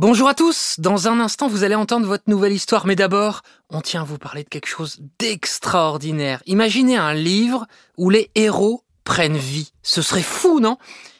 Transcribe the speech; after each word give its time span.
Bonjour 0.00 0.30
à 0.30 0.34
tous, 0.34 0.76
dans 0.78 1.08
un 1.08 1.20
instant 1.20 1.46
vous 1.46 1.62
allez 1.62 1.74
entendre 1.74 2.06
votre 2.06 2.24
nouvelle 2.26 2.54
histoire, 2.54 2.86
mais 2.86 2.96
d'abord 2.96 3.42
on 3.68 3.82
tient 3.82 4.00
à 4.00 4.04
vous 4.04 4.16
parler 4.16 4.44
de 4.44 4.48
quelque 4.48 4.66
chose 4.66 4.98
d'extraordinaire. 5.18 6.42
Imaginez 6.46 6.96
un 6.96 7.12
livre 7.12 7.66
où 7.98 8.08
les 8.08 8.30
héros 8.34 8.82
prennent 9.04 9.36
vie. 9.36 9.74
Ce 9.82 10.00
serait 10.00 10.22
fou, 10.22 10.58
non? 10.58 10.78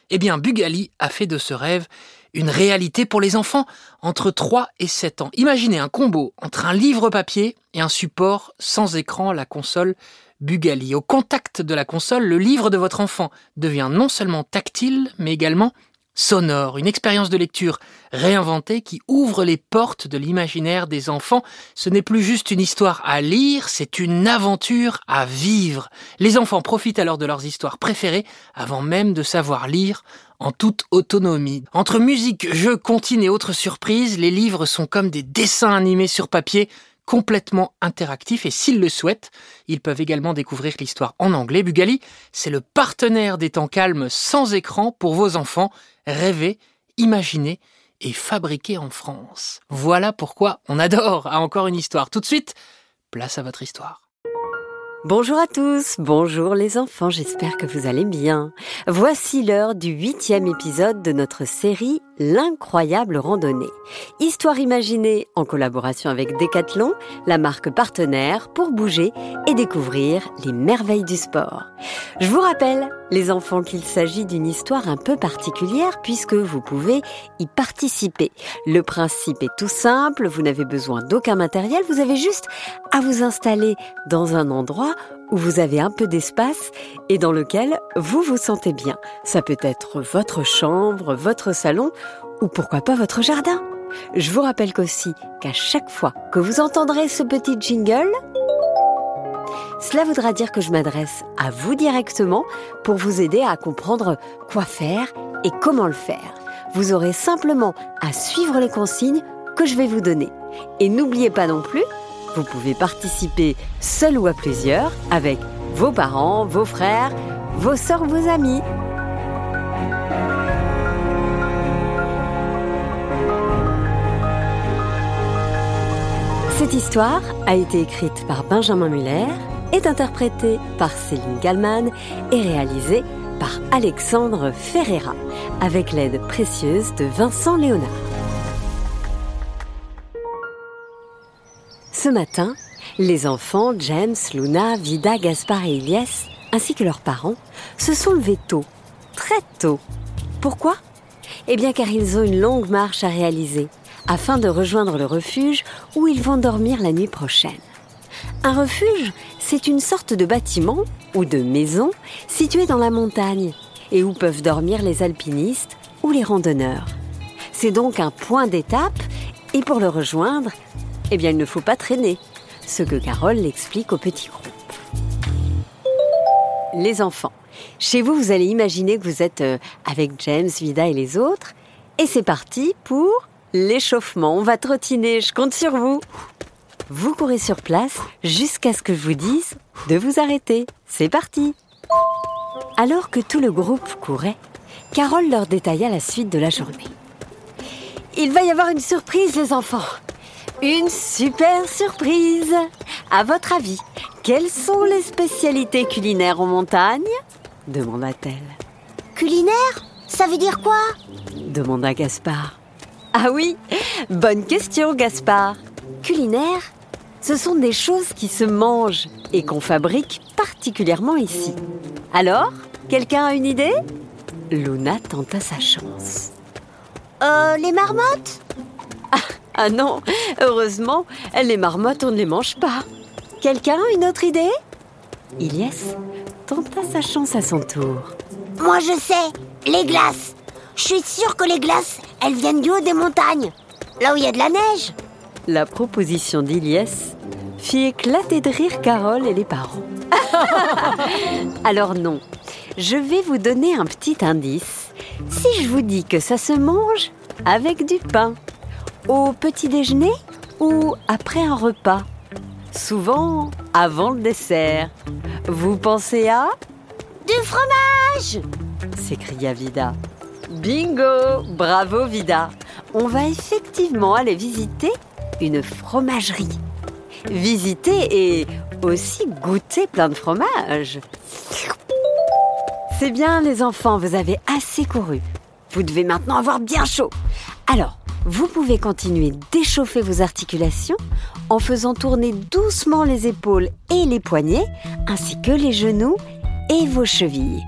Eh 0.08 0.16
bien 0.16 0.38
Bugali 0.38 0.92
a 0.98 1.10
fait 1.10 1.26
de 1.26 1.36
ce 1.36 1.52
rêve 1.52 1.88
une 2.32 2.48
réalité 2.48 3.04
pour 3.04 3.20
les 3.20 3.36
enfants 3.36 3.66
entre 4.00 4.30
3 4.30 4.68
et 4.78 4.86
7 4.86 5.20
ans. 5.20 5.30
Imaginez 5.34 5.78
un 5.78 5.90
combo 5.90 6.32
entre 6.40 6.64
un 6.64 6.72
livre 6.72 7.10
papier 7.10 7.56
et 7.74 7.82
un 7.82 7.90
support 7.90 8.54
sans 8.58 8.96
écran, 8.96 9.34
la 9.34 9.44
console 9.44 9.94
Bugali. 10.40 10.94
Au 10.94 11.02
contact 11.02 11.60
de 11.60 11.74
la 11.74 11.84
console, 11.84 12.24
le 12.24 12.38
livre 12.38 12.70
de 12.70 12.78
votre 12.78 13.00
enfant 13.00 13.30
devient 13.58 13.90
non 13.90 14.08
seulement 14.08 14.42
tactile, 14.42 15.12
mais 15.18 15.34
également 15.34 15.74
sonore, 16.20 16.78
une 16.78 16.86
expérience 16.86 17.30
de 17.30 17.36
lecture 17.36 17.78
réinventée 18.12 18.82
qui 18.82 19.00
ouvre 19.08 19.44
les 19.44 19.56
portes 19.56 20.06
de 20.06 20.18
l'imaginaire 20.18 20.86
des 20.86 21.08
enfants. 21.08 21.42
Ce 21.74 21.88
n'est 21.88 22.02
plus 22.02 22.22
juste 22.22 22.50
une 22.50 22.60
histoire 22.60 23.00
à 23.04 23.20
lire, 23.20 23.68
c'est 23.68 23.98
une 23.98 24.28
aventure 24.28 25.00
à 25.08 25.24
vivre. 25.24 25.88
Les 26.18 26.36
enfants 26.36 26.60
profitent 26.60 26.98
alors 26.98 27.18
de 27.18 27.26
leurs 27.26 27.46
histoires 27.46 27.78
préférées 27.78 28.26
avant 28.54 28.82
même 28.82 29.14
de 29.14 29.22
savoir 29.22 29.66
lire 29.66 30.04
en 30.40 30.52
toute 30.52 30.84
autonomie. 30.90 31.64
Entre 31.72 31.98
musique, 31.98 32.52
jeux, 32.52 32.76
comptines 32.76 33.22
et 33.22 33.28
autres 33.28 33.52
surprises, 33.52 34.18
les 34.18 34.30
livres 34.30 34.66
sont 34.66 34.86
comme 34.86 35.10
des 35.10 35.22
dessins 35.22 35.74
animés 35.74 36.08
sur 36.08 36.28
papier 36.28 36.68
complètement 37.10 37.74
interactifs 37.80 38.46
et 38.46 38.52
s'ils 38.52 38.78
le 38.78 38.88
souhaitent, 38.88 39.32
ils 39.66 39.80
peuvent 39.80 40.00
également 40.00 40.32
découvrir 40.32 40.74
l'histoire 40.78 41.16
en 41.18 41.32
anglais. 41.32 41.64
Bugali, 41.64 42.00
c'est 42.30 42.50
le 42.50 42.60
partenaire 42.60 43.36
des 43.36 43.50
temps 43.50 43.66
calmes 43.66 44.06
sans 44.08 44.54
écran 44.54 44.92
pour 44.92 45.14
vos 45.14 45.34
enfants. 45.34 45.72
Rêver, 46.06 46.60
imaginer 46.98 47.58
et 48.00 48.12
fabriquer 48.12 48.78
en 48.78 48.90
France. 48.90 49.58
Voilà 49.70 50.12
pourquoi 50.12 50.60
on 50.68 50.78
adore 50.78 51.26
à 51.26 51.40
encore 51.40 51.66
une 51.66 51.74
histoire. 51.74 52.10
Tout 52.10 52.20
de 52.20 52.26
suite, 52.26 52.54
place 53.10 53.38
à 53.38 53.42
votre 53.42 53.64
histoire. 53.64 54.02
Bonjour 55.04 55.38
à 55.38 55.48
tous, 55.48 55.96
bonjour 55.98 56.54
les 56.54 56.78
enfants, 56.78 57.10
j'espère 57.10 57.56
que 57.56 57.64
vous 57.64 57.86
allez 57.88 58.04
bien. 58.04 58.52
Voici 58.86 59.42
l'heure 59.42 59.74
du 59.74 59.88
huitième 59.88 60.46
épisode 60.46 61.02
de 61.02 61.10
notre 61.10 61.44
série 61.44 62.02
L'incroyable 62.22 63.16
randonnée. 63.16 63.70
Histoire 64.20 64.58
imaginée 64.58 65.26
en 65.36 65.46
collaboration 65.46 66.10
avec 66.10 66.36
Decathlon, 66.36 66.92
la 67.26 67.38
marque 67.38 67.70
partenaire 67.70 68.50
pour 68.52 68.72
bouger 68.72 69.10
et 69.46 69.54
découvrir 69.54 70.28
les 70.44 70.52
merveilles 70.52 71.04
du 71.04 71.16
sport. 71.16 71.64
Je 72.20 72.26
vous 72.26 72.40
rappelle, 72.40 72.90
les 73.10 73.30
enfants, 73.30 73.62
qu'il 73.62 73.82
s'agit 73.82 74.26
d'une 74.26 74.46
histoire 74.46 74.86
un 74.86 74.98
peu 74.98 75.16
particulière 75.16 76.02
puisque 76.02 76.34
vous 76.34 76.60
pouvez 76.60 77.00
y 77.38 77.46
participer. 77.46 78.30
Le 78.66 78.82
principe 78.82 79.42
est 79.42 79.56
tout 79.56 79.68
simple, 79.68 80.28
vous 80.28 80.42
n'avez 80.42 80.66
besoin 80.66 81.00
d'aucun 81.00 81.36
matériel, 81.36 81.82
vous 81.88 82.00
avez 82.00 82.16
juste 82.16 82.48
à 82.92 83.00
vous 83.00 83.22
installer 83.22 83.76
dans 84.10 84.36
un 84.36 84.50
endroit 84.50 84.94
où 85.30 85.36
vous 85.36 85.60
avez 85.60 85.80
un 85.80 85.90
peu 85.90 86.06
d'espace 86.06 86.72
et 87.08 87.18
dans 87.18 87.32
lequel 87.32 87.78
vous 87.96 88.22
vous 88.22 88.36
sentez 88.36 88.72
bien. 88.72 88.96
Ça 89.24 89.42
peut 89.42 89.56
être 89.62 90.00
votre 90.00 90.44
chambre, 90.44 91.14
votre 91.14 91.54
salon 91.54 91.92
ou 92.40 92.48
pourquoi 92.48 92.80
pas 92.80 92.94
votre 92.94 93.22
jardin. 93.22 93.62
Je 94.14 94.30
vous 94.30 94.42
rappelle 94.42 94.72
qu'aussi 94.72 95.14
qu'à 95.40 95.52
chaque 95.52 95.90
fois 95.90 96.14
que 96.32 96.38
vous 96.38 96.60
entendrez 96.60 97.08
ce 97.08 97.22
petit 97.22 97.56
jingle, 97.58 98.12
cela 99.80 100.04
voudra 100.04 100.32
dire 100.32 100.52
que 100.52 100.60
je 100.60 100.70
m'adresse 100.70 101.24
à 101.38 101.50
vous 101.50 101.74
directement 101.74 102.44
pour 102.84 102.96
vous 102.96 103.20
aider 103.20 103.42
à 103.42 103.56
comprendre 103.56 104.16
quoi 104.50 104.62
faire 104.62 105.06
et 105.44 105.50
comment 105.60 105.86
le 105.86 105.92
faire. 105.92 106.34
Vous 106.74 106.92
aurez 106.92 107.12
simplement 107.12 107.74
à 108.00 108.12
suivre 108.12 108.60
les 108.60 108.68
consignes 108.68 109.24
que 109.56 109.66
je 109.66 109.74
vais 109.74 109.86
vous 109.86 110.00
donner. 110.00 110.28
Et 110.78 110.88
n'oubliez 110.88 111.30
pas 111.30 111.46
non 111.46 111.62
plus 111.62 111.82
vous 112.36 112.44
pouvez 112.44 112.74
participer 112.74 113.56
seul 113.80 114.18
ou 114.18 114.26
à 114.26 114.34
plusieurs 114.34 114.92
avec 115.10 115.38
vos 115.74 115.92
parents, 115.92 116.46
vos 116.46 116.64
frères, 116.64 117.10
vos 117.54 117.76
sœurs, 117.76 118.04
vos 118.04 118.28
amis. 118.28 118.60
Cette 126.60 126.74
histoire 126.74 127.22
a 127.46 127.56
été 127.56 127.80
écrite 127.80 128.26
par 128.28 128.44
Benjamin 128.44 128.90
Muller, 128.90 129.24
est 129.72 129.86
interprétée 129.86 130.58
par 130.76 130.90
Céline 130.92 131.38
Gallman 131.40 131.90
et 132.32 132.42
réalisée 132.42 133.02
par 133.38 133.60
Alexandre 133.72 134.52
Ferreira, 134.52 135.14
avec 135.62 135.90
l'aide 135.90 136.20
précieuse 136.28 136.94
de 136.96 137.06
Vincent 137.06 137.56
Léonard. 137.56 137.88
Ce 141.92 142.10
matin, 142.10 142.54
les 142.98 143.26
enfants, 143.26 143.72
James, 143.78 144.14
Luna, 144.34 144.76
Vida, 144.76 145.16
Gaspard 145.16 145.64
et 145.64 145.78
Elias, 145.78 146.26
ainsi 146.52 146.74
que 146.74 146.84
leurs 146.84 147.00
parents, 147.00 147.36
se 147.78 147.94
sont 147.94 148.12
levés 148.12 148.38
tôt, 148.48 148.66
très 149.16 149.40
tôt. 149.58 149.80
Pourquoi? 150.42 150.74
Eh 151.48 151.56
bien 151.56 151.72
car 151.72 151.88
ils 151.88 152.18
ont 152.18 152.22
une 152.22 152.38
longue 152.38 152.68
marche 152.68 153.02
à 153.02 153.08
réaliser, 153.08 153.68
afin 154.06 154.38
de 154.38 154.48
rejoindre 154.48 154.98
le 154.98 155.06
refuge 155.06 155.64
où 155.96 156.08
ils 156.08 156.22
vont 156.22 156.36
dormir 156.36 156.82
la 156.82 156.92
nuit 156.92 157.08
prochaine. 157.08 157.60
Un 158.44 158.52
refuge, 158.52 159.12
c'est 159.38 159.66
une 159.66 159.80
sorte 159.80 160.12
de 160.12 160.26
bâtiment 160.26 160.84
ou 161.14 161.24
de 161.24 161.38
maison 161.38 161.90
située 162.28 162.66
dans 162.66 162.78
la 162.78 162.90
montagne 162.90 163.52
et 163.92 164.02
où 164.02 164.12
peuvent 164.12 164.42
dormir 164.42 164.82
les 164.82 165.02
alpinistes 165.02 165.76
ou 166.02 166.10
les 166.10 166.22
randonneurs. 166.22 166.86
C'est 167.52 167.70
donc 167.70 168.00
un 168.00 168.10
point 168.10 168.46
d'étape 168.46 168.98
et 169.52 169.60
pour 169.60 169.80
le 169.80 169.88
rejoindre, 169.88 170.50
eh 171.10 171.16
bien 171.16 171.30
il 171.30 171.36
ne 171.36 171.44
faut 171.44 171.60
pas 171.60 171.76
traîner, 171.76 172.18
ce 172.66 172.82
que 172.82 172.96
Carole 172.96 173.36
l'explique 173.36 173.92
au 173.92 173.98
petit 173.98 174.28
groupe. 174.28 174.46
Les 176.74 177.02
enfants, 177.02 177.32
chez 177.78 178.00
vous, 178.00 178.14
vous 178.14 178.30
allez 178.30 178.46
imaginer 178.46 178.98
que 178.98 179.04
vous 179.04 179.22
êtes 179.22 179.40
euh, 179.40 179.58
avec 179.84 180.12
James, 180.20 180.48
Vida 180.48 180.86
et 180.86 180.94
les 180.94 181.18
autres, 181.18 181.54
et 181.98 182.06
c'est 182.06 182.22
parti 182.22 182.74
pour 182.84 183.28
l'échauffement. 183.52 184.36
On 184.36 184.42
va 184.42 184.56
trottiner, 184.56 185.20
je 185.20 185.32
compte 185.32 185.54
sur 185.54 185.72
vous. 185.76 186.00
Vous 186.88 187.14
courez 187.14 187.38
sur 187.38 187.56
place 187.56 187.98
jusqu'à 188.24 188.72
ce 188.72 188.82
que 188.82 188.94
je 188.94 189.00
vous 189.00 189.14
dise 189.14 189.54
de 189.88 189.96
vous 189.96 190.18
arrêter. 190.20 190.66
C'est 190.86 191.08
parti. 191.08 191.54
Alors 192.76 193.10
que 193.10 193.20
tout 193.20 193.40
le 193.40 193.52
groupe 193.52 193.94
courait, 194.00 194.36
Carole 194.92 195.28
leur 195.30 195.46
détailla 195.46 195.88
la 195.88 196.00
suite 196.00 196.28
de 196.30 196.38
la 196.38 196.50
journée. 196.50 196.88
Il 198.16 198.32
va 198.32 198.42
y 198.42 198.50
avoir 198.50 198.68
une 198.68 198.80
surprise, 198.80 199.36
les 199.36 199.52
enfants. 199.52 199.84
Une 200.62 200.88
super 200.90 201.66
surprise 201.68 202.54
À 203.10 203.24
votre 203.24 203.52
avis, 203.54 203.78
quelles 204.22 204.50
sont 204.50 204.82
les 204.84 205.02
spécialités 205.02 205.86
culinaires 205.86 206.40
en 206.40 206.46
montagne? 206.46 207.02
demanda-t-elle. 207.68 208.34
Culinaire? 209.14 209.84
Ça 210.08 210.26
veut 210.26 210.38
dire 210.38 210.60
quoi? 210.60 210.76
demanda 211.36 211.94
Gaspard. 211.94 212.59
Ah 213.12 213.30
oui, 213.32 213.56
bonne 214.08 214.44
question 214.44 214.94
Gaspard. 214.94 215.56
Culinaire, 216.02 216.62
ce 217.20 217.36
sont 217.36 217.56
des 217.56 217.72
choses 217.72 218.12
qui 218.14 218.28
se 218.28 218.44
mangent 218.44 219.08
et 219.32 219.44
qu'on 219.44 219.60
fabrique 219.60 220.20
particulièrement 220.36 221.16
ici. 221.16 221.54
Alors, 222.14 222.52
quelqu'un 222.88 223.26
a 223.26 223.34
une 223.34 223.46
idée? 223.46 223.74
Luna 224.50 224.98
tenta 225.00 225.40
sa 225.40 225.58
chance. 225.58 226.30
Euh, 227.22 227.56
les 227.56 227.72
marmottes? 227.72 228.40
Ah 229.54 229.68
non, 229.68 230.00
heureusement, 230.40 231.04
les 231.42 231.56
marmottes, 231.56 232.04
on 232.04 232.12
ne 232.12 232.16
les 232.16 232.24
mange 232.24 232.56
pas. 232.56 232.84
Quelqu'un 233.42 233.74
a 233.74 233.94
une 233.94 234.04
autre 234.06 234.24
idée? 234.24 234.50
Ilyes 235.38 235.96
tenta 236.46 236.82
sa 236.90 237.02
chance 237.02 237.36
à 237.36 237.42
son 237.42 237.60
tour. 237.60 237.96
Moi 238.58 238.78
je 238.78 238.98
sais, 238.98 239.70
les 239.70 239.84
glaces. 239.84 240.34
Je 240.80 240.86
suis 240.86 241.02
sûre 241.02 241.36
que 241.36 241.46
les 241.46 241.60
glaces, 241.60 242.00
elles 242.24 242.32
viennent 242.32 242.62
du 242.62 242.70
haut 242.70 242.80
des 242.80 242.94
montagnes, 242.94 243.52
là 244.00 244.14
où 244.14 244.16
il 244.16 244.24
y 244.24 244.26
a 244.26 244.32
de 244.32 244.38
la 244.38 244.48
neige. 244.48 244.94
La 245.46 245.66
proposition 245.66 246.40
d'Ilyes 246.40 247.14
fit 247.58 247.88
éclater 247.88 248.40
de 248.40 248.48
rire 248.48 248.80
Carole 248.80 249.26
et 249.26 249.34
les 249.34 249.44
parents. 249.44 249.82
Alors 251.64 251.94
non, 251.94 252.18
je 252.78 252.96
vais 252.96 253.20
vous 253.20 253.36
donner 253.36 253.74
un 253.74 253.84
petit 253.84 254.16
indice. 254.22 254.92
Si 255.28 255.62
je 255.62 255.68
vous 255.68 255.82
dis 255.82 256.02
que 256.02 256.18
ça 256.18 256.38
se 256.38 256.54
mange 256.54 257.12
avec 257.44 257.84
du 257.84 257.98
pain. 257.98 258.32
Au 259.06 259.34
petit 259.34 259.68
déjeuner 259.68 260.14
ou 260.60 260.94
après 261.08 261.42
un 261.42 261.56
repas 261.56 262.04
Souvent 262.72 263.50
avant 263.74 264.12
le 264.12 264.22
dessert. 264.22 264.88
Vous 265.46 265.76
pensez 265.76 266.30
à 266.30 266.48
Du 267.26 267.34
fromage 267.44 268.40
s'écria 268.96 269.52
Vida. 269.52 269.92
Bingo 270.62 271.42
Bravo 271.56 272.06
Vida 272.06 272.50
On 272.92 273.06
va 273.06 273.26
effectivement 273.26 274.14
aller 274.14 274.34
visiter 274.34 274.92
une 275.40 275.62
fromagerie. 275.62 276.48
Visiter 277.30 278.08
et 278.10 278.46
aussi 278.82 279.26
goûter 279.26 279.86
plein 279.86 280.10
de 280.10 280.14
fromage. 280.14 281.00
C'est 282.98 283.10
bien 283.10 283.40
les 283.40 283.62
enfants, 283.62 283.96
vous 283.96 284.14
avez 284.14 284.38
assez 284.46 284.84
couru. 284.84 285.20
Vous 285.72 285.82
devez 285.82 286.04
maintenant 286.04 286.36
avoir 286.36 286.60
bien 286.60 286.84
chaud. 286.84 287.08
Alors, 287.66 287.98
vous 288.26 288.46
pouvez 288.46 288.76
continuer 288.78 289.32
d'échauffer 289.52 290.02
vos 290.02 290.20
articulations 290.20 290.98
en 291.48 291.58
faisant 291.58 291.94
tourner 291.94 292.32
doucement 292.32 293.04
les 293.04 293.26
épaules 293.26 293.70
et 293.90 294.04
les 294.04 294.20
poignets, 294.20 294.66
ainsi 295.08 295.40
que 295.40 295.52
les 295.52 295.72
genoux 295.72 296.16
et 296.68 296.86
vos 296.86 297.06
chevilles. 297.06 297.64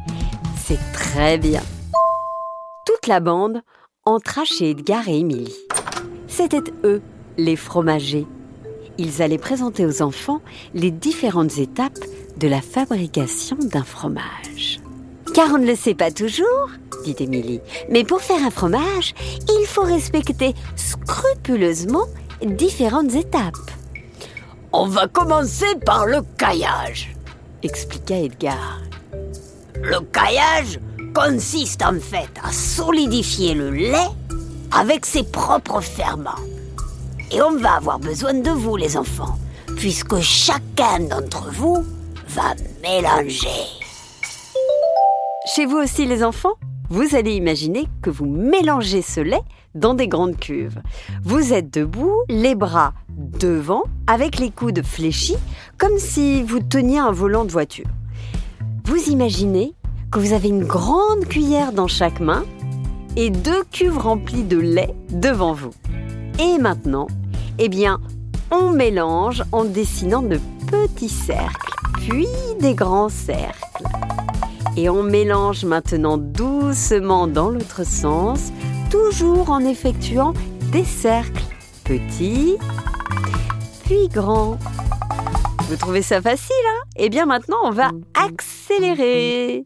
C'est 0.63 0.81
très 0.93 1.39
bien. 1.39 1.63
La 3.09 3.19
bande 3.19 3.63
entra 4.05 4.45
chez 4.45 4.71
Edgar 4.71 5.09
et 5.09 5.19
Émilie. 5.19 5.57
C'étaient 6.29 6.73
eux, 6.85 7.03
les 7.37 7.57
fromagers. 7.57 8.29
Ils 8.97 9.23
allaient 9.23 9.39
présenter 9.39 9.85
aux 9.85 10.03
enfants 10.03 10.41
les 10.73 10.93
différentes 10.93 11.59
étapes 11.59 11.99
de 12.37 12.47
la 12.47 12.61
fabrication 12.61 13.57
d'un 13.59 13.83
fromage. 13.83 14.81
Car 15.35 15.53
on 15.53 15.59
ne 15.59 15.67
le 15.67 15.75
sait 15.75 15.97
pas 15.97 16.13
toujours, 16.13 16.71
dit 17.05 17.17
Émilie. 17.19 17.61
Mais 17.91 18.05
pour 18.05 18.21
faire 18.21 18.47
un 18.47 18.53
fromage, 18.53 19.15
il 19.49 19.67
faut 19.67 19.83
respecter 19.83 20.55
scrupuleusement 20.77 22.07
différentes 22.41 23.17
étapes. 23.17 23.73
On 24.73 24.87
va 24.87 25.09
commencer 25.09 25.75
par 25.85 26.07
le 26.07 26.21
caillage, 26.39 27.13
expliqua 27.65 28.19
Edgar. 28.19 28.81
Le 29.83 29.99
caillage 30.13 30.79
consiste 31.15 31.83
en 31.83 31.99
fait 32.01 32.31
à 32.43 32.53
solidifier 32.53 33.55
le 33.55 33.71
lait 33.71 34.11
avec 34.71 35.07
ses 35.07 35.23
propres 35.23 35.81
ferments. 35.81 36.31
Et 37.31 37.41
on 37.43 37.57
va 37.57 37.75
avoir 37.75 37.99
besoin 37.99 38.35
de 38.35 38.51
vous, 38.51 38.77
les 38.77 38.97
enfants, 38.97 39.39
puisque 39.77 40.19
chacun 40.21 41.01
d'entre 41.01 41.51
vous 41.53 41.85
va 42.29 42.55
mélanger. 42.83 43.49
Chez 45.55 45.67
vous 45.67 45.79
aussi, 45.79 46.07
les 46.07 46.23
enfants 46.23 46.55
vous 46.93 47.17
allez 47.17 47.33
imaginer 47.37 47.89
que 48.03 48.11
vous 48.11 48.27
mélangez 48.27 49.01
ce 49.01 49.21
lait 49.21 49.41
dans 49.75 49.95
des 49.95 50.09
grandes 50.09 50.37
cuves. 50.37 50.83
Vous 51.25 51.55
êtes 51.55 51.73
debout, 51.73 52.21
les 52.29 52.55
bras 52.55 52.93
devant, 53.09 53.85
avec 54.07 54.39
les 54.39 54.51
coudes 54.51 54.85
fléchis, 54.85 55.39
comme 55.79 55.97
si 55.97 56.43
vous 56.43 56.61
teniez 56.61 56.99
un 56.99 57.11
volant 57.11 57.47
de 57.47 57.51
voiture. 57.51 57.87
Vous 58.85 59.09
imaginez 59.09 59.73
que 60.13 60.19
vous 60.19 60.35
avez 60.35 60.49
une 60.49 60.65
grande 60.65 61.25
cuillère 61.27 61.73
dans 61.73 61.89
chaque 61.89 62.21
main 62.21 62.45
et 63.17 63.31
deux 63.31 63.65
cuves 63.73 63.97
remplies 63.97 64.45
de 64.45 64.59
lait 64.59 64.95
devant 65.11 65.55
vous. 65.55 65.73
Et 66.39 66.59
maintenant, 66.59 67.07
eh 67.59 67.71
bien, 67.71 67.99
on 68.51 68.71
mélange 68.71 69.43
en 69.53 69.65
dessinant 69.65 70.21
de 70.21 70.39
petits 70.71 71.09
cercles, 71.09 71.73
puis 71.95 72.29
des 72.61 72.75
grands 72.75 73.09
cercles. 73.09 73.85
Et 74.77 74.91
on 74.91 75.03
mélange 75.03 75.65
maintenant 75.65 76.19
doucement 76.19 77.27
dans 77.27 77.49
l'autre 77.49 77.87
sens, 77.87 78.53
toujours 78.91 79.49
en 79.51 79.61
effectuant 79.61 80.35
des 80.73 80.85
cercles 80.85 81.43
petits, 81.85 82.59
puis 83.85 84.09
grands. 84.09 84.59
Vous 85.69 85.77
trouvez 85.77 86.03
ça 86.03 86.21
facile, 86.21 86.55
hein? 86.69 86.83
Eh 86.97 87.09
bien 87.09 87.25
maintenant, 87.25 87.57
on 87.65 87.71
va 87.71 87.93
accélérer. 88.15 89.65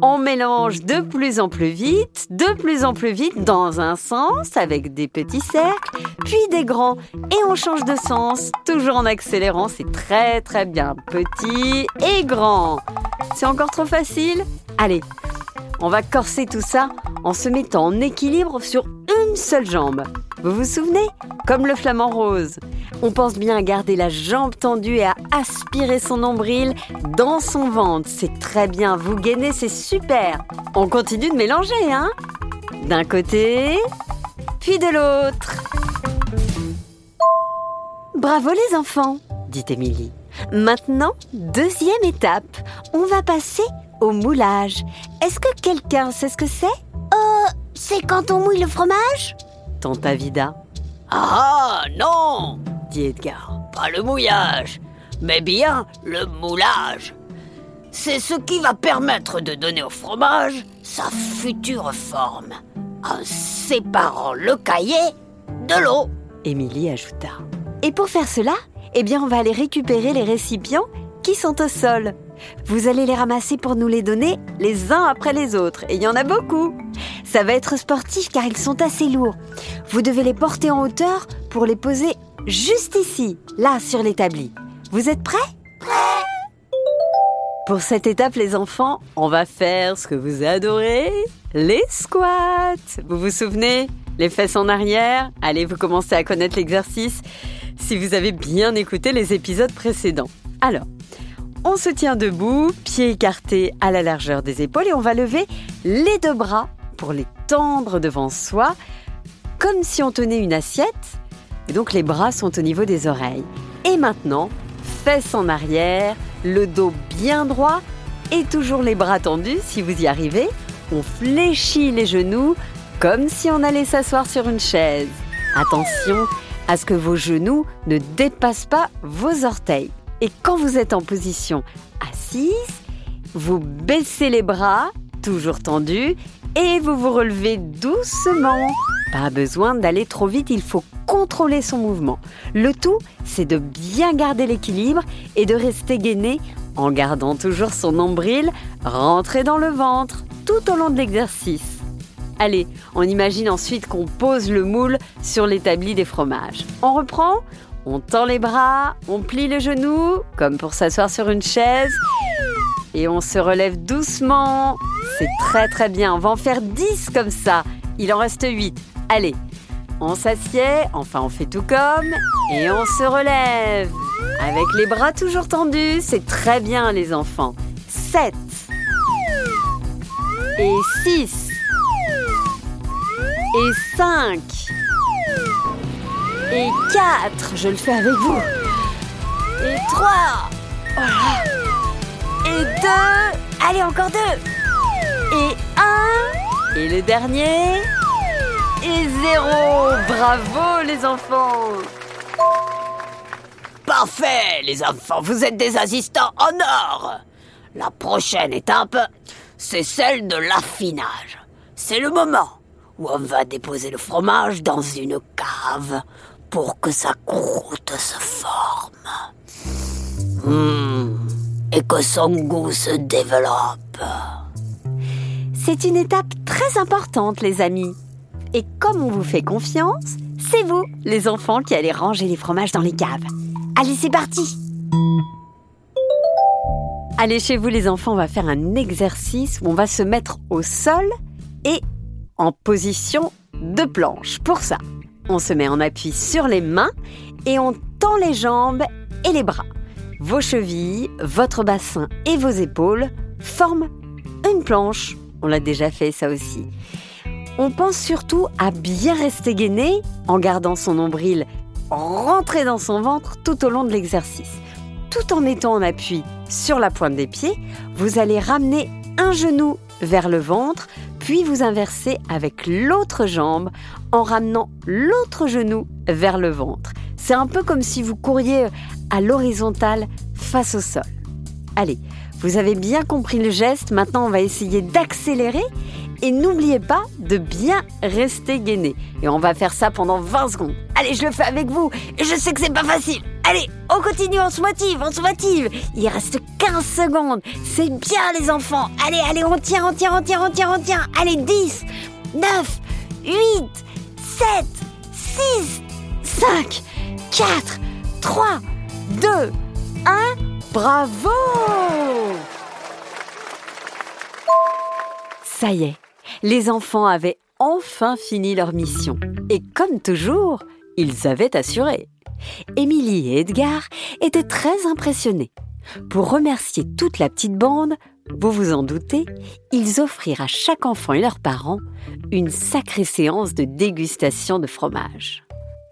On 0.00 0.18
mélange 0.18 0.84
de 0.84 1.00
plus 1.00 1.40
en 1.40 1.48
plus 1.48 1.70
vite, 1.70 2.26
de 2.30 2.54
plus 2.54 2.84
en 2.84 2.94
plus 2.94 3.12
vite 3.12 3.42
dans 3.42 3.80
un 3.80 3.96
sens 3.96 4.56
avec 4.56 4.94
des 4.94 5.08
petits 5.08 5.40
cercles, 5.40 6.02
puis 6.24 6.38
des 6.50 6.64
grands. 6.64 6.96
Et 7.32 7.44
on 7.48 7.56
change 7.56 7.84
de 7.84 7.96
sens, 7.96 8.52
toujours 8.64 8.96
en 8.96 9.06
accélérant. 9.06 9.68
C'est 9.68 9.90
très 9.90 10.40
très 10.40 10.66
bien. 10.66 10.94
Petit 11.06 11.86
et 12.00 12.24
grand. 12.24 12.78
C'est 13.34 13.46
encore 13.46 13.70
trop 13.70 13.86
facile? 13.86 14.44
Allez, 14.78 15.00
on 15.80 15.88
va 15.88 16.02
corser 16.02 16.46
tout 16.46 16.60
ça 16.60 16.90
en 17.24 17.32
se 17.32 17.48
mettant 17.48 17.86
en 17.86 18.00
équilibre 18.00 18.60
sur 18.60 18.84
une 18.84 19.36
seule 19.36 19.66
jambe. 19.66 20.04
Vous 20.44 20.52
vous 20.52 20.64
souvenez? 20.64 21.06
Comme 21.46 21.66
le 21.66 21.74
flamant 21.74 22.10
rose. 22.10 22.60
On 23.02 23.10
pense 23.10 23.34
bien 23.34 23.56
à 23.56 23.62
garder 23.62 23.96
la 23.96 24.08
jambe 24.08 24.54
tendue 24.54 24.96
et 24.96 25.04
à 25.04 25.14
aspirer 25.32 25.98
son 25.98 26.18
nombril 26.18 26.74
dans 27.16 27.40
son 27.40 27.70
ventre. 27.70 28.08
C'est 28.08 28.38
très 28.38 28.68
bien, 28.68 28.96
vous 28.96 29.16
gainez, 29.16 29.52
c'est 29.52 29.68
super. 29.68 30.38
On 30.74 30.88
continue 30.88 31.30
de 31.30 31.34
mélanger, 31.36 31.92
hein 31.92 32.10
D'un 32.86 33.04
côté, 33.04 33.78
puis 34.60 34.78
de 34.78 34.86
l'autre. 34.86 35.62
Bravo 38.16 38.50
les 38.50 38.76
enfants, 38.76 39.18
dit 39.48 39.64
Émilie. 39.68 40.12
Maintenant, 40.52 41.12
deuxième 41.32 42.04
étape, 42.04 42.56
on 42.92 43.06
va 43.06 43.22
passer 43.22 43.64
au 44.00 44.12
moulage. 44.12 44.84
Est-ce 45.24 45.40
que 45.40 45.52
quelqu'un 45.60 46.10
sait 46.10 46.28
ce 46.28 46.36
que 46.36 46.46
c'est? 46.46 46.66
Euh, 46.66 47.50
c'est 47.74 48.02
quand 48.02 48.30
on 48.30 48.40
mouille 48.40 48.60
le 48.60 48.66
fromage? 48.66 49.36
Tenta 49.80 50.14
Vida. 50.14 50.54
Ah 51.10 51.84
non 51.96 52.58
dit 52.90 53.06
Edgar. 53.06 53.60
Pas 53.72 53.90
le 53.90 54.02
mouillage, 54.02 54.80
mais 55.20 55.40
bien 55.40 55.86
le 56.04 56.26
moulage. 56.26 57.14
C'est 57.90 58.20
ce 58.20 58.34
qui 58.34 58.60
va 58.60 58.74
permettre 58.74 59.40
de 59.40 59.54
donner 59.54 59.82
au 59.82 59.90
fromage 59.90 60.64
sa 60.82 61.04
future 61.04 61.92
forme, 61.92 62.52
en 63.04 63.24
séparant 63.24 64.34
le 64.34 64.56
cahier 64.56 64.94
de 65.66 65.82
l'eau. 65.82 66.08
Émilie 66.44 66.90
ajouta. 66.90 67.28
Et 67.82 67.92
pour 67.92 68.08
faire 68.08 68.28
cela, 68.28 68.54
eh 68.94 69.02
bien, 69.02 69.22
on 69.22 69.26
va 69.26 69.38
aller 69.38 69.52
récupérer 69.52 70.12
les 70.12 70.22
récipients 70.22 70.86
qui 71.22 71.34
sont 71.34 71.60
au 71.60 71.68
sol. 71.68 72.14
Vous 72.66 72.88
allez 72.88 73.06
les 73.06 73.14
ramasser 73.14 73.56
pour 73.56 73.76
nous 73.76 73.88
les 73.88 74.02
donner 74.02 74.38
les 74.60 74.92
uns 74.92 75.04
après 75.04 75.32
les 75.32 75.54
autres. 75.54 75.84
Et 75.88 75.96
il 75.96 76.02
y 76.02 76.08
en 76.08 76.16
a 76.16 76.24
beaucoup. 76.24 76.74
Ça 77.24 77.42
va 77.42 77.52
être 77.52 77.78
sportif 77.78 78.28
car 78.28 78.44
ils 78.44 78.56
sont 78.56 78.80
assez 78.80 79.08
lourds. 79.08 79.36
Vous 79.90 80.02
devez 80.02 80.22
les 80.22 80.34
porter 80.34 80.70
en 80.70 80.82
hauteur 80.82 81.26
pour 81.50 81.66
les 81.66 81.76
poser 81.76 82.14
juste 82.46 82.96
ici, 82.96 83.38
là 83.56 83.78
sur 83.80 84.02
l'établi. 84.02 84.52
Vous 84.90 85.10
êtes 85.10 85.22
prêts? 85.22 85.36
Prêt 85.80 85.90
Pour 87.66 87.82
cette 87.82 88.06
étape, 88.06 88.36
les 88.36 88.56
enfants, 88.56 89.00
on 89.16 89.28
va 89.28 89.44
faire 89.44 89.98
ce 89.98 90.08
que 90.08 90.14
vous 90.14 90.42
adorez, 90.42 91.12
les 91.52 91.82
squats. 91.90 92.74
Vous 93.06 93.18
vous 93.18 93.30
souvenez? 93.30 93.88
Les 94.18 94.30
fesses 94.30 94.56
en 94.56 94.66
arrière 94.66 95.30
Allez, 95.42 95.66
vous 95.66 95.76
commencez 95.76 96.14
à 96.14 96.24
connaître 96.24 96.56
l'exercice 96.56 97.20
si 97.78 97.98
vous 97.98 98.14
avez 98.14 98.32
bien 98.32 98.74
écouté 98.74 99.12
les 99.12 99.34
épisodes 99.34 99.72
précédents. 99.72 100.30
Alors, 100.62 100.86
on 101.64 101.76
se 101.76 101.90
tient 101.90 102.16
debout, 102.16 102.72
pieds 102.84 103.10
écartés 103.10 103.74
à 103.82 103.90
la 103.90 104.02
largeur 104.02 104.42
des 104.42 104.62
épaules 104.62 104.86
et 104.86 104.94
on 104.94 105.00
va 105.00 105.12
lever 105.12 105.46
les 105.84 106.18
deux 106.18 106.34
bras 106.34 106.70
pour 106.96 107.12
les 107.12 107.26
tendre 107.46 108.00
devant 108.00 108.30
soi, 108.30 108.74
comme 109.58 109.82
si 109.82 110.02
on 110.02 110.12
tenait 110.12 110.38
une 110.38 110.54
assiette. 110.54 111.20
Et 111.68 111.74
donc 111.74 111.92
les 111.92 112.02
bras 112.02 112.32
sont 112.32 112.58
au 112.58 112.62
niveau 112.62 112.86
des 112.86 113.06
oreilles. 113.06 113.44
Et 113.84 113.98
maintenant, 113.98 114.48
fesses 115.04 115.34
en 115.34 115.48
arrière, 115.48 116.16
le 116.44 116.66
dos 116.66 116.92
bien 117.16 117.44
droit 117.44 117.80
et 118.30 118.44
toujours 118.44 118.82
les 118.82 118.94
bras 118.94 119.20
tendus 119.20 119.58
si 119.62 119.82
vous 119.82 120.02
y 120.02 120.06
arrivez. 120.06 120.48
On 120.92 121.02
fléchit 121.02 121.90
les 121.90 122.06
genoux 122.06 122.54
comme 123.00 123.28
si 123.28 123.50
on 123.50 123.62
allait 123.62 123.84
s'asseoir 123.84 124.26
sur 124.26 124.48
une 124.48 124.60
chaise. 124.60 125.08
Attention 125.54 126.26
à 126.66 126.76
ce 126.76 126.84
que 126.84 126.94
vos 126.94 127.16
genoux 127.16 127.64
ne 127.86 127.98
dépassent 128.16 128.66
pas 128.66 128.90
vos 129.02 129.44
orteils. 129.44 129.90
Et 130.20 130.30
quand 130.42 130.56
vous 130.56 130.78
êtes 130.78 130.92
en 130.92 131.00
position 131.00 131.62
assise, 132.00 132.52
vous 133.34 133.58
baissez 133.58 134.30
les 134.30 134.42
bras, 134.42 134.90
toujours 135.22 135.60
tendus, 135.60 136.16
et 136.56 136.80
vous 136.80 136.96
vous 136.96 137.12
relevez 137.12 137.56
doucement. 137.56 138.66
Pas 139.12 139.30
besoin 139.30 139.74
d'aller 139.74 140.06
trop 140.06 140.26
vite, 140.26 140.50
il 140.50 140.62
faut 140.62 140.84
contrôler 141.06 141.62
son 141.62 141.78
mouvement. 141.78 142.18
Le 142.54 142.74
tout, 142.74 142.98
c'est 143.24 143.44
de 143.44 143.58
bien 143.58 144.12
garder 144.12 144.46
l'équilibre 144.46 145.02
et 145.36 145.46
de 145.46 145.54
rester 145.54 145.98
gainé 145.98 146.40
en 146.76 146.90
gardant 146.90 147.34
toujours 147.34 147.72
son 147.72 147.92
nombril 147.92 148.50
rentré 148.84 149.44
dans 149.44 149.58
le 149.58 149.68
ventre 149.68 150.24
tout 150.44 150.70
au 150.70 150.76
long 150.76 150.90
de 150.90 150.96
l'exercice. 150.96 151.78
Allez, 152.38 152.66
on 152.94 153.02
imagine 153.02 153.50
ensuite 153.50 153.86
qu'on 153.86 154.06
pose 154.06 154.50
le 154.50 154.64
moule 154.64 154.98
sur 155.22 155.46
l'établi 155.46 155.94
des 155.94 156.04
fromages. 156.04 156.64
On 156.82 156.94
reprend 156.94 157.40
on 157.90 158.00
tend 158.00 158.26
les 158.26 158.38
bras, 158.38 158.96
on 159.08 159.20
plie 159.20 159.48
les 159.48 159.60
genoux, 159.60 160.16
comme 160.36 160.58
pour 160.58 160.74
s'asseoir 160.74 161.08
sur 161.08 161.30
une 161.30 161.40
chaise. 161.40 161.90
Et 162.94 163.08
on 163.08 163.20
se 163.20 163.38
relève 163.38 163.76
doucement. 163.76 164.76
C'est 165.18 165.28
très 165.40 165.68
très 165.68 165.88
bien. 165.88 166.14
On 166.14 166.18
va 166.18 166.30
en 166.30 166.36
faire 166.36 166.60
10 166.62 167.10
comme 167.12 167.30
ça. 167.30 167.64
Il 167.98 168.12
en 168.12 168.18
reste 168.18 168.46
8. 168.48 168.78
Allez, 169.08 169.34
on 170.00 170.14
s'assied, 170.14 170.84
enfin 170.92 171.20
on 171.22 171.28
fait 171.28 171.46
tout 171.46 171.62
comme, 171.62 172.12
et 172.52 172.70
on 172.70 172.84
se 172.84 173.04
relève. 173.04 173.90
Avec 174.40 174.66
les 174.76 174.86
bras 174.86 175.12
toujours 175.12 175.48
tendus, 175.48 176.00
c'est 176.00 176.24
très 176.24 176.60
bien 176.60 176.92
les 176.92 177.12
enfants. 177.12 177.54
7. 177.88 178.34
Et 180.58 180.74
6. 181.04 181.48
Et 183.56 183.96
5 183.96 184.40
et 186.52 186.68
4. 186.92 187.56
Je 187.56 187.68
le 187.68 187.76
fais 187.76 187.92
avec 187.92 188.14
vous. 188.14 188.38
Et 189.64 189.76
3. 189.90 190.10
Voilà. 190.94 191.57
Et 192.48 192.64
2. 192.80 192.88
Allez, 193.68 193.82
encore 193.82 194.10
2. 194.10 194.18
Et 195.36 195.56
1. 195.76 196.76
Et 196.76 196.88
le 196.88 197.02
dernier. 197.02 197.82
Et 198.82 199.08
0. 199.08 199.48
Bravo 200.08 200.82
les 200.86 201.04
enfants 201.04 201.72
Parfait, 203.84 204.62
les 204.64 204.82
enfants, 204.82 205.20
vous 205.22 205.44
êtes 205.44 205.56
des 205.56 205.76
assistants 205.76 206.30
en 206.36 206.54
or. 206.60 207.20
La 207.74 207.90
prochaine 207.90 208.52
étape, 208.52 208.96
c'est 209.56 209.82
celle 209.82 210.28
de 210.28 210.36
l'affinage. 210.36 211.38
C'est 211.74 211.98
le 211.98 212.10
moment 212.10 212.50
où 212.98 213.08
on 213.08 213.18
va 213.18 213.44
déposer 213.46 213.90
le 213.90 213.96
fromage 213.98 214.62
dans 214.62 214.82
une 214.82 215.18
cave 215.36 216.02
pour 216.50 216.78
que 216.80 216.90
sa 216.90 217.14
croûte 217.24 217.92
se 217.96 218.18
forme. 218.18 218.92
Mmh. 220.44 221.27
Et 221.72 221.82
que 221.82 222.02
son 222.02 222.30
goût 222.30 222.72
se 222.72 222.96
développe. 222.96 223.98
C'est 225.54 225.84
une 225.84 225.96
étape 225.96 226.32
très 226.46 226.78
importante, 226.78 227.42
les 227.42 227.60
amis. 227.60 227.92
Et 228.54 228.64
comme 228.78 229.02
on 229.02 229.10
vous 229.10 229.22
fait 229.22 229.42
confiance, 229.42 230.16
c'est 230.38 230.62
vous, 230.62 230.84
les 231.04 231.28
enfants, 231.28 231.60
qui 231.60 231.74
allez 231.74 231.92
ranger 231.92 232.26
les 232.26 232.36
fromages 232.36 232.72
dans 232.72 232.80
les 232.80 232.92
caves. 232.92 233.24
Allez, 233.76 233.94
c'est 233.94 234.10
parti 234.10 234.56
Allez 237.18 237.40
chez 237.40 237.56
vous, 237.56 237.68
les 237.68 237.88
enfants, 237.88 238.12
on 238.12 238.16
va 238.16 238.28
faire 238.28 238.48
un 238.48 238.74
exercice 238.74 239.60
où 239.60 239.68
on 239.68 239.74
va 239.74 239.86
se 239.86 240.02
mettre 240.02 240.38
au 240.50 240.62
sol 240.62 241.04
et 241.64 241.80
en 242.36 242.52
position 242.52 243.32
de 243.60 243.84
planche. 243.84 244.38
Pour 244.38 244.60
ça, 244.60 244.78
on 245.28 245.38
se 245.38 245.52
met 245.52 245.68
en 245.68 245.80
appui 245.80 246.12
sur 246.12 246.46
les 246.46 246.60
mains 246.60 246.90
et 247.44 247.58
on 247.58 247.74
tend 247.98 248.16
les 248.16 248.34
jambes 248.34 248.84
et 249.28 249.32
les 249.32 249.42
bras. 249.42 249.64
Vos 250.20 250.40
chevilles, 250.40 251.10
votre 251.20 251.62
bassin 251.62 252.08
et 252.26 252.36
vos 252.36 252.48
épaules 252.48 253.08
forment 253.38 253.88
une 254.50 254.64
planche. 254.64 255.16
On 255.42 255.46
l'a 255.46 255.60
déjà 255.60 255.92
fait 255.92 256.10
ça 256.10 256.28
aussi. 256.28 256.66
On 257.56 257.70
pense 257.70 257.96
surtout 257.96 258.48
à 258.58 258.72
bien 258.72 259.14
rester 259.14 259.54
gainé 259.54 260.02
en 260.26 260.40
gardant 260.40 260.74
son 260.74 260.94
nombril 260.94 261.46
rentré 261.90 262.64
dans 262.64 262.78
son 262.78 263.00
ventre 263.00 263.36
tout 263.44 263.64
au 263.64 263.70
long 263.70 263.84
de 263.84 263.92
l'exercice. 263.92 264.58
Tout 265.10 265.32
en 265.32 265.40
mettant 265.40 265.74
en 265.74 265.82
appui 265.82 266.24
sur 266.48 266.80
la 266.80 266.90
pointe 266.90 267.14
des 267.14 267.28
pieds, 267.28 267.56
vous 267.94 268.18
allez 268.18 268.40
ramener 268.40 268.90
un 269.18 269.30
genou 269.30 269.78
vers 270.02 270.28
le 270.28 270.38
ventre, 270.38 270.88
puis 271.20 271.44
vous 271.44 271.62
inversez 271.62 272.18
avec 272.28 272.66
l'autre 272.66 273.26
jambe 273.26 273.70
en 274.10 274.24
ramenant 274.24 274.68
l'autre 274.84 275.46
genou 275.46 275.86
vers 276.08 276.38
le 276.38 276.50
ventre. 276.50 276.92
C'est 277.28 277.34
un 277.34 277.46
peu 277.46 277.62
comme 277.62 277.82
si 277.82 278.02
vous 278.02 278.16
couriez 278.16 278.68
à 279.10 279.20
l'horizontale 279.20 280.06
face 280.32 280.74
au 280.74 280.80
sol. 280.80 281.02
Allez, 281.76 281.98
vous 282.40 282.56
avez 282.56 282.74
bien 282.74 283.02
compris 283.02 283.38
le 283.38 283.50
geste, 283.50 283.90
maintenant 283.90 284.24
on 284.24 284.30
va 284.30 284.40
essayer 284.40 284.80
d'accélérer 284.80 285.62
et 286.22 286.32
n'oubliez 286.32 286.80
pas 286.80 287.02
de 287.18 287.36
bien 287.36 287.82
rester 288.02 288.60
gainé. 288.60 288.96
Et 289.22 289.28
on 289.28 289.38
va 289.40 289.52
faire 289.52 289.74
ça 289.74 289.90
pendant 289.90 290.22
20 290.22 290.48
secondes. 290.48 290.74
Allez, 290.94 291.12
je 291.12 291.26
le 291.26 291.30
fais 291.30 291.42
avec 291.42 291.66
vous. 291.68 291.90
Je 292.18 292.34
sais 292.34 292.54
que 292.54 292.62
c'est 292.62 292.72
pas 292.72 292.82
facile. 292.82 293.20
Allez, 293.44 293.68
on 293.90 294.00
continue, 294.00 294.40
on 294.40 294.48
se 294.48 294.62
motive, 294.62 294.98
on 295.06 295.12
se 295.12 295.20
motive. 295.20 295.68
Il 295.94 296.08
reste 296.08 296.40
15 296.56 296.82
secondes. 296.82 297.42
C'est 297.62 297.90
bien 297.90 298.32
les 298.40 298.50
enfants. 298.50 298.88
Allez, 299.06 299.20
allez, 299.28 299.44
on 299.44 299.58
tient, 299.58 299.86
on 299.86 299.92
tient, 299.92 300.16
on 300.16 300.22
tient, 300.22 300.46
on 300.46 300.50
tient, 300.50 300.72
on 300.74 300.80
tient. 300.80 301.06
Allez, 301.20 301.36
10, 301.36 301.84
9, 302.36 302.80
8, 303.22 303.34
7, 304.16 304.66
6, 305.12 305.82
5, 306.22 306.82
4, 307.30 307.78
3, 308.20 308.60
2, 309.20 309.28
1. 310.06 310.48
Bravo 310.72 311.30
Ça 315.44 315.72
y 315.72 315.84
est, 315.84 315.96
les 316.42 316.70
enfants 316.70 317.06
avaient 317.06 317.38
enfin 317.58 318.16
fini 318.16 318.54
leur 318.54 318.72
mission. 318.72 319.18
Et 319.50 319.60
comme 319.74 320.00
toujours, 320.00 320.64
ils 320.96 321.26
avaient 321.26 321.56
assuré. 321.56 322.08
Émilie 322.76 323.34
et 323.34 323.40
Edgar 323.40 323.88
étaient 324.20 324.42
très 324.42 324.86
impressionnés. 324.86 325.50
Pour 326.10 326.30
remercier 326.30 326.84
toute 326.96 327.18
la 327.18 327.28
petite 327.28 327.56
bande, 327.56 327.94
vous 328.30 328.50
vous 328.50 328.72
en 328.72 328.82
doutez, 328.82 329.24
ils 329.72 330.00
offrirent 330.00 330.42
à 330.42 330.46
chaque 330.46 330.86
enfant 330.86 331.14
et 331.14 331.20
leurs 331.20 331.40
parents 331.40 331.78
une 332.30 332.50
sacrée 332.50 333.04
séance 333.04 333.54
de 333.54 333.64
dégustation 333.64 334.58
de 334.58 334.66
fromage. 334.66 335.47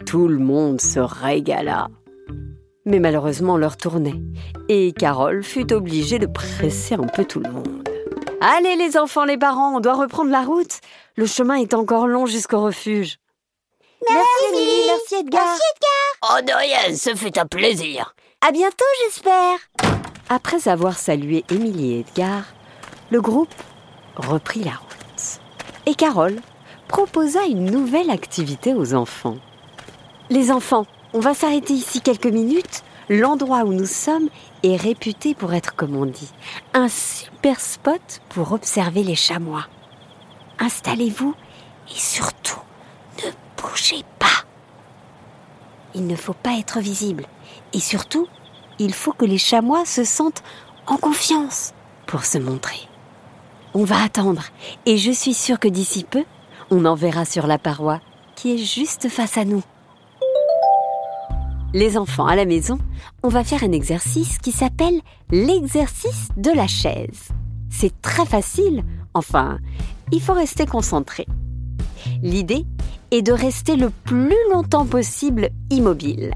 Tout 0.06 0.28
le 0.28 0.38
monde 0.38 0.80
se 0.80 1.00
régala. 1.00 1.88
Mais 2.84 3.00
malheureusement 3.00 3.56
l'heure 3.56 3.76
tournait 3.76 4.22
et 4.68 4.92
Carole 4.92 5.42
fut 5.42 5.72
obligée 5.72 6.20
de 6.20 6.26
presser 6.26 6.94
un 6.94 7.06
peu 7.06 7.24
tout 7.24 7.40
le 7.40 7.50
monde. 7.50 7.88
Allez 8.40 8.76
les 8.76 8.96
enfants, 8.96 9.24
les 9.24 9.36
parents, 9.36 9.76
on 9.76 9.80
doit 9.80 9.94
reprendre 9.94 10.30
la 10.30 10.42
route. 10.42 10.78
Le 11.16 11.26
chemin 11.26 11.56
est 11.56 11.74
encore 11.74 12.06
long 12.06 12.26
jusqu'au 12.26 12.60
refuge. 12.60 13.18
Merci, 14.08 14.54
Émilie, 14.54 14.86
merci 14.86 15.14
Edgar. 15.16 15.42
Merci 15.44 15.62
Edgar. 15.74 16.30
Oh 16.30 16.44
de 16.46 16.52
rien, 16.52 16.96
ce 16.96 17.14
fut 17.16 17.38
un 17.38 17.46
plaisir. 17.46 18.14
À 18.46 18.52
bientôt, 18.52 18.84
j'espère. 19.04 19.58
Après 20.28 20.68
avoir 20.68 20.96
salué 20.98 21.44
Émilie 21.50 21.94
et 21.94 22.00
Edgar, 22.00 22.44
le 23.10 23.20
groupe 23.20 23.54
reprit 24.16 24.62
la 24.62 24.72
route. 24.72 25.40
Et 25.86 25.94
Carole 25.94 26.36
proposa 26.86 27.44
une 27.46 27.70
nouvelle 27.70 28.10
activité 28.10 28.72
aux 28.74 28.94
enfants. 28.94 29.38
Les 30.28 30.50
enfants, 30.50 30.86
on 31.12 31.20
va 31.20 31.34
s'arrêter 31.34 31.72
ici 31.72 32.00
quelques 32.00 32.26
minutes. 32.26 32.82
L'endroit 33.08 33.62
où 33.62 33.72
nous 33.72 33.86
sommes 33.86 34.28
est 34.64 34.74
réputé 34.74 35.34
pour 35.34 35.54
être, 35.54 35.76
comme 35.76 35.94
on 35.94 36.06
dit, 36.06 36.32
un 36.74 36.88
super 36.88 37.60
spot 37.60 38.20
pour 38.30 38.50
observer 38.50 39.04
les 39.04 39.14
chamois. 39.14 39.66
Installez-vous 40.58 41.32
et 41.88 41.98
surtout, 41.98 42.58
ne 43.18 43.30
bougez 43.62 44.02
pas. 44.18 44.44
Il 45.94 46.08
ne 46.08 46.16
faut 46.16 46.34
pas 46.34 46.58
être 46.58 46.80
visible. 46.80 47.26
Et 47.72 47.80
surtout, 47.80 48.26
il 48.80 48.92
faut 48.92 49.12
que 49.12 49.24
les 49.24 49.38
chamois 49.38 49.84
se 49.84 50.02
sentent 50.02 50.42
en 50.88 50.96
confiance 50.96 51.72
pour 52.06 52.24
se 52.24 52.38
montrer. 52.38 52.88
On 53.74 53.84
va 53.84 54.02
attendre 54.02 54.42
et 54.86 54.98
je 54.98 55.12
suis 55.12 55.34
sûre 55.34 55.60
que 55.60 55.68
d'ici 55.68 56.04
peu, 56.04 56.24
on 56.70 56.84
en 56.84 56.96
verra 56.96 57.24
sur 57.24 57.46
la 57.46 57.58
paroi 57.58 58.00
qui 58.34 58.54
est 58.54 58.64
juste 58.64 59.08
face 59.08 59.38
à 59.38 59.44
nous. 59.44 59.62
Les 61.74 61.96
enfants 61.98 62.26
à 62.26 62.36
la 62.36 62.44
maison, 62.44 62.78
on 63.22 63.28
va 63.28 63.44
faire 63.44 63.64
un 63.64 63.72
exercice 63.72 64.38
qui 64.38 64.52
s'appelle 64.52 65.00
l'exercice 65.30 66.28
de 66.36 66.50
la 66.50 66.66
chaise. 66.66 67.28
C'est 67.70 68.00
très 68.00 68.24
facile, 68.24 68.84
enfin, 69.14 69.58
il 70.12 70.20
faut 70.20 70.32
rester 70.32 70.64
concentré. 70.64 71.26
L'idée 72.22 72.64
est 73.10 73.22
de 73.22 73.32
rester 73.32 73.76
le 73.76 73.90
plus 73.90 74.36
longtemps 74.52 74.86
possible 74.86 75.50
immobile. 75.70 76.32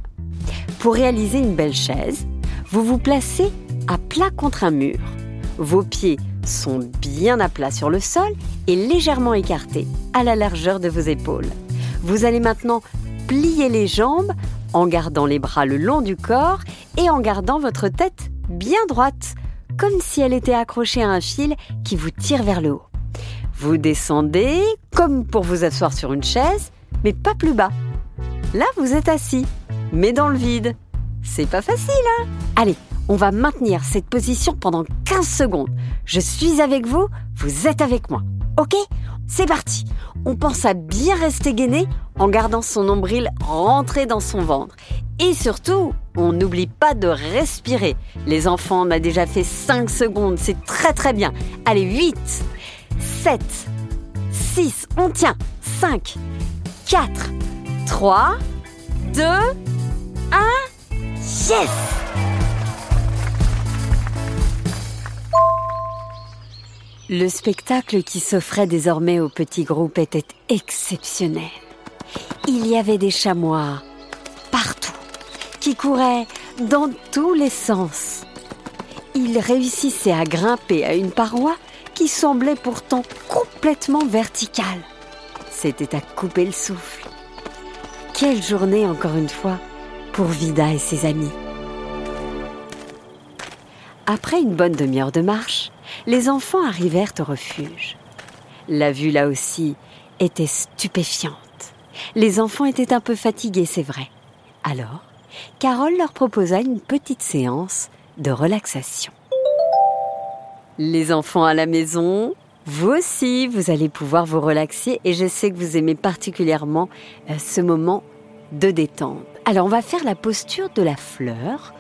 Pour 0.81 0.95
réaliser 0.95 1.39
une 1.39 1.55
belle 1.55 1.75
chaise, 1.75 2.27
vous 2.67 2.85
vous 2.85 2.99
placez 2.99 3.51
à 3.89 3.99
plat 3.99 4.31
contre 4.31 4.65
un 4.65 4.71
mur. 4.71 4.99
Vos 5.59 5.83
pieds 5.83 6.19
sont 6.45 6.81
bien 7.01 7.39
à 7.41 7.49
plat 7.49 7.71
sur 7.71 7.91
le 7.91 8.01
sol 8.01 8.33
et 8.67 8.77
légèrement 8.77 9.35
écartés 9.35 9.87
à 10.13 10.25
la 10.25 10.37
largeur 10.37 10.81
de 10.81 10.89
vos 10.89 11.01
épaules. 11.01 11.49
Vous 12.03 12.25
allez 12.25 12.41
maintenant 12.41 12.83
plier 13.27 13.69
les 13.69 13.87
jambes 13.87 14.33
en 14.73 14.87
gardant 14.87 15.27
les 15.27 15.39
bras 15.39 15.67
le 15.67 15.77
long 15.77 16.01
du 16.01 16.17
corps 16.17 16.61
et 16.97 17.11
en 17.11 17.21
gardant 17.21 17.59
votre 17.59 17.89
tête 17.89 18.31
bien 18.49 18.85
droite, 18.89 19.35
comme 19.79 20.01
si 20.01 20.21
elle 20.21 20.33
était 20.33 20.55
accrochée 20.55 21.03
à 21.03 21.09
un 21.09 21.21
fil 21.21 21.55
qui 21.85 21.97
vous 21.97 22.11
tire 22.11 22.43
vers 22.43 22.61
le 22.61 22.73
haut. 22.73 22.83
Vous 23.55 23.77
descendez 23.77 24.63
comme 24.95 25.27
pour 25.27 25.43
vous 25.43 25.65
asseoir 25.65 25.93
sur 25.93 26.13
une 26.13 26.23
chaise, 26.23 26.73
mais 27.05 27.13
pas 27.13 27.35
plus 27.35 27.55
bas. 27.55 27.71
Là, 28.55 28.65
vous 28.77 28.95
êtes 28.95 29.09
assis, 29.09 29.47
mais 29.93 30.13
dans 30.13 30.29
le 30.29 30.37
vide. 30.37 30.75
C'est 31.23 31.49
pas 31.49 31.63
facile, 31.63 31.95
hein? 32.19 32.27
Allez, 32.57 32.75
on 33.09 33.17
va 33.17 33.31
maintenir 33.31 33.85
cette 33.85 34.07
position 34.07 34.55
pendant 34.55 34.85
15 35.05 35.27
secondes. 35.27 35.71
Je 36.05 36.21
suis 36.21 36.61
avec 36.61 36.87
vous, 36.87 37.09
vous 37.37 37.67
êtes 37.67 37.81
avec 37.81 38.11
moi. 38.11 38.23
Ok? 38.59 38.75
C'est 39.31 39.47
parti 39.47 39.85
On 40.25 40.35
pense 40.35 40.65
à 40.65 40.75
bien 40.75 41.15
rester 41.15 41.55
gainé 41.55 41.87
en 42.19 42.29
gardant 42.29 42.63
son 42.63 42.83
nombril 42.83 43.31
rentré 43.41 44.05
dans 44.05 44.19
son 44.19 44.41
ventre. 44.41 44.75
Et 45.21 45.35
surtout, 45.35 45.95
on 46.17 46.33
n'oublie 46.33 46.67
pas 46.67 46.95
de 46.95 47.07
respirer. 47.07 47.97
Les 48.27 48.49
enfants, 48.49 48.87
on 48.87 48.91
a 48.91 48.99
déjà 48.99 49.27
fait 49.27 49.45
5 49.45 49.89
secondes, 49.89 50.37
c'est 50.37 50.61
très 50.65 50.93
très 50.93 51.13
bien. 51.13 51.33
Allez, 51.65 51.83
8, 51.83 52.17
7, 52.99 53.41
6, 54.33 54.87
on 54.99 55.11
tient, 55.11 55.37
5, 55.63 56.17
4, 56.87 57.09
3, 57.87 58.37
2, 59.15 59.23
1, 59.23 59.31
yes 60.91 62.10
Le 67.13 67.29
spectacle 67.29 68.05
qui 68.05 68.21
s'offrait 68.21 68.69
désormais 68.69 69.19
au 69.19 69.29
petit 69.29 69.65
groupe 69.65 69.99
était 69.99 70.23
exceptionnel. 70.49 71.51
Il 72.47 72.69
y 72.69 72.77
avait 72.77 72.99
des 72.99 73.11
chamois 73.11 73.83
partout, 74.53 74.93
qui 75.59 75.75
couraient 75.75 76.29
dans 76.61 76.89
tous 77.11 77.35
les 77.35 77.51
sens. 77.51 78.21
Ils 79.17 79.41
réussissaient 79.41 80.13
à 80.13 80.23
grimper 80.23 80.85
à 80.85 80.95
une 80.95 81.11
paroi 81.11 81.57
qui 81.95 82.07
semblait 82.07 82.55
pourtant 82.55 83.03
complètement 83.29 84.07
verticale. 84.07 84.85
c'était 85.51 85.97
à 85.97 86.01
couper 86.01 86.45
le 86.45 86.53
souffle. 86.53 87.09
Quelle 88.15 88.41
journée 88.41 88.87
encore 88.87 89.17
une 89.17 89.29
fois 89.29 89.59
pour 90.13 90.27
Vida 90.27 90.73
et 90.73 90.79
ses 90.79 91.07
amis. 91.07 91.33
Après 94.07 94.41
une 94.41 94.55
bonne 94.55 94.77
demi-heure 94.77 95.11
de 95.11 95.23
marche, 95.23 95.73
les 96.07 96.29
enfants 96.29 96.65
arrivèrent 96.65 97.13
au 97.21 97.25
refuge. 97.25 97.97
La 98.69 98.93
vue 98.93 99.11
là 99.11 99.29
aussi 99.29 99.77
était 100.21 100.47
stupéfiante. 100.47 101.35
Les 102.15 102.41
enfants 102.41 102.65
étaient 102.65 102.93
un 102.93 103.01
peu 103.01 103.15
fatigués, 103.15 103.67
c'est 103.67 103.83
vrai. 103.83 104.09
Alors, 104.65 105.03
Carole 105.59 105.97
leur 105.97 106.13
proposa 106.13 106.61
une 106.61 106.81
petite 106.81 107.23
séance 107.23 107.89
de 108.19 108.31
relaxation. 108.31 109.13
Les 110.79 111.13
enfants 111.13 111.45
à 111.45 111.55
la 111.55 111.67
maison, 111.67 112.35
vous 112.67 112.91
aussi, 112.91 113.47
vous 113.49 113.71
allez 113.71 113.89
pouvoir 113.89 114.27
vous 114.27 114.41
relaxer 114.41 115.01
et 115.05 115.15
je 115.15 115.27
sais 115.27 115.51
que 115.51 115.57
vous 115.57 115.77
aimez 115.77 115.95
particulièrement 115.95 116.89
euh, 117.29 117.39
ce 117.39 117.61
moment 117.61 118.03
de 118.53 118.71
détente. 118.71 119.25
Alors 119.45 119.67
on 119.67 119.71
va 119.71 119.83
faire 119.83 120.05
la 120.05 120.15
posture 120.15 120.69
de 120.75 120.83
la 120.83 120.97
fleur 120.97 121.75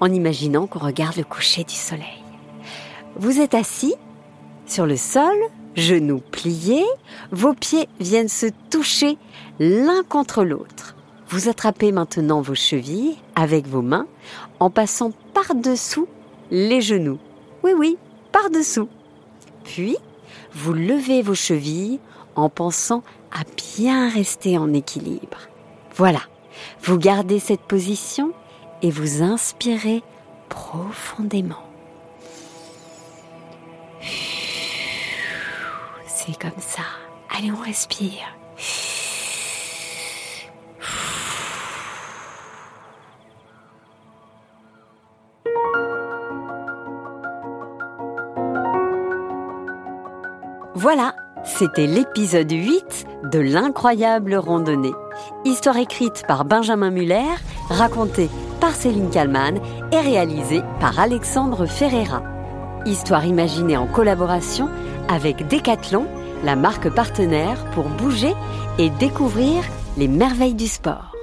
en 0.00 0.12
imaginant 0.12 0.66
qu'on 0.66 0.78
regarde 0.78 1.16
le 1.16 1.24
coucher 1.24 1.64
du 1.64 1.74
soleil. 1.74 2.25
Vous 3.18 3.40
êtes 3.40 3.54
assis 3.54 3.94
sur 4.66 4.84
le 4.84 4.96
sol, 4.96 5.36
genoux 5.74 6.20
pliés, 6.20 6.84
vos 7.32 7.54
pieds 7.54 7.88
viennent 7.98 8.28
se 8.28 8.46
toucher 8.68 9.16
l'un 9.58 10.02
contre 10.02 10.44
l'autre. 10.44 10.96
Vous 11.28 11.48
attrapez 11.48 11.92
maintenant 11.92 12.42
vos 12.42 12.54
chevilles 12.54 13.16
avec 13.34 13.66
vos 13.66 13.80
mains 13.80 14.06
en 14.60 14.68
passant 14.68 15.12
par-dessous 15.32 16.08
les 16.50 16.82
genoux. 16.82 17.18
Oui, 17.64 17.72
oui, 17.76 17.96
par-dessous. 18.32 18.88
Puis, 19.64 19.96
vous 20.52 20.74
levez 20.74 21.22
vos 21.22 21.34
chevilles 21.34 22.00
en 22.34 22.50
pensant 22.50 23.02
à 23.32 23.44
bien 23.78 24.10
rester 24.10 24.58
en 24.58 24.74
équilibre. 24.74 25.38
Voilà, 25.94 26.20
vous 26.82 26.98
gardez 26.98 27.38
cette 27.38 27.62
position 27.62 28.32
et 28.82 28.90
vous 28.90 29.22
inspirez 29.22 30.02
profondément. 30.50 31.65
Comme 36.34 36.50
ça. 36.58 36.82
Allez, 37.30 37.52
on 37.52 37.62
respire. 37.62 38.26
Voilà, 50.74 51.14
c'était 51.44 51.86
l'épisode 51.86 52.50
8 52.50 53.06
de 53.30 53.38
l'incroyable 53.38 54.34
randonnée. 54.34 54.92
Histoire 55.44 55.76
écrite 55.76 56.24
par 56.26 56.44
Benjamin 56.44 56.90
Muller, 56.90 57.22
racontée 57.68 58.28
par 58.60 58.72
Céline 58.72 59.10
Kallmann 59.10 59.60
et 59.92 60.00
réalisée 60.00 60.62
par 60.80 60.98
Alexandre 60.98 61.66
Ferreira. 61.66 62.22
Histoire 62.84 63.24
imaginée 63.24 63.76
en 63.76 63.86
collaboration 63.86 64.68
avec 65.08 65.46
Decathlon, 65.48 66.06
la 66.44 66.56
marque 66.56 66.88
partenaire 66.90 67.64
pour 67.72 67.88
bouger 67.88 68.34
et 68.78 68.90
découvrir 68.90 69.64
les 69.96 70.08
merveilles 70.08 70.54
du 70.54 70.66
sport. 70.66 71.15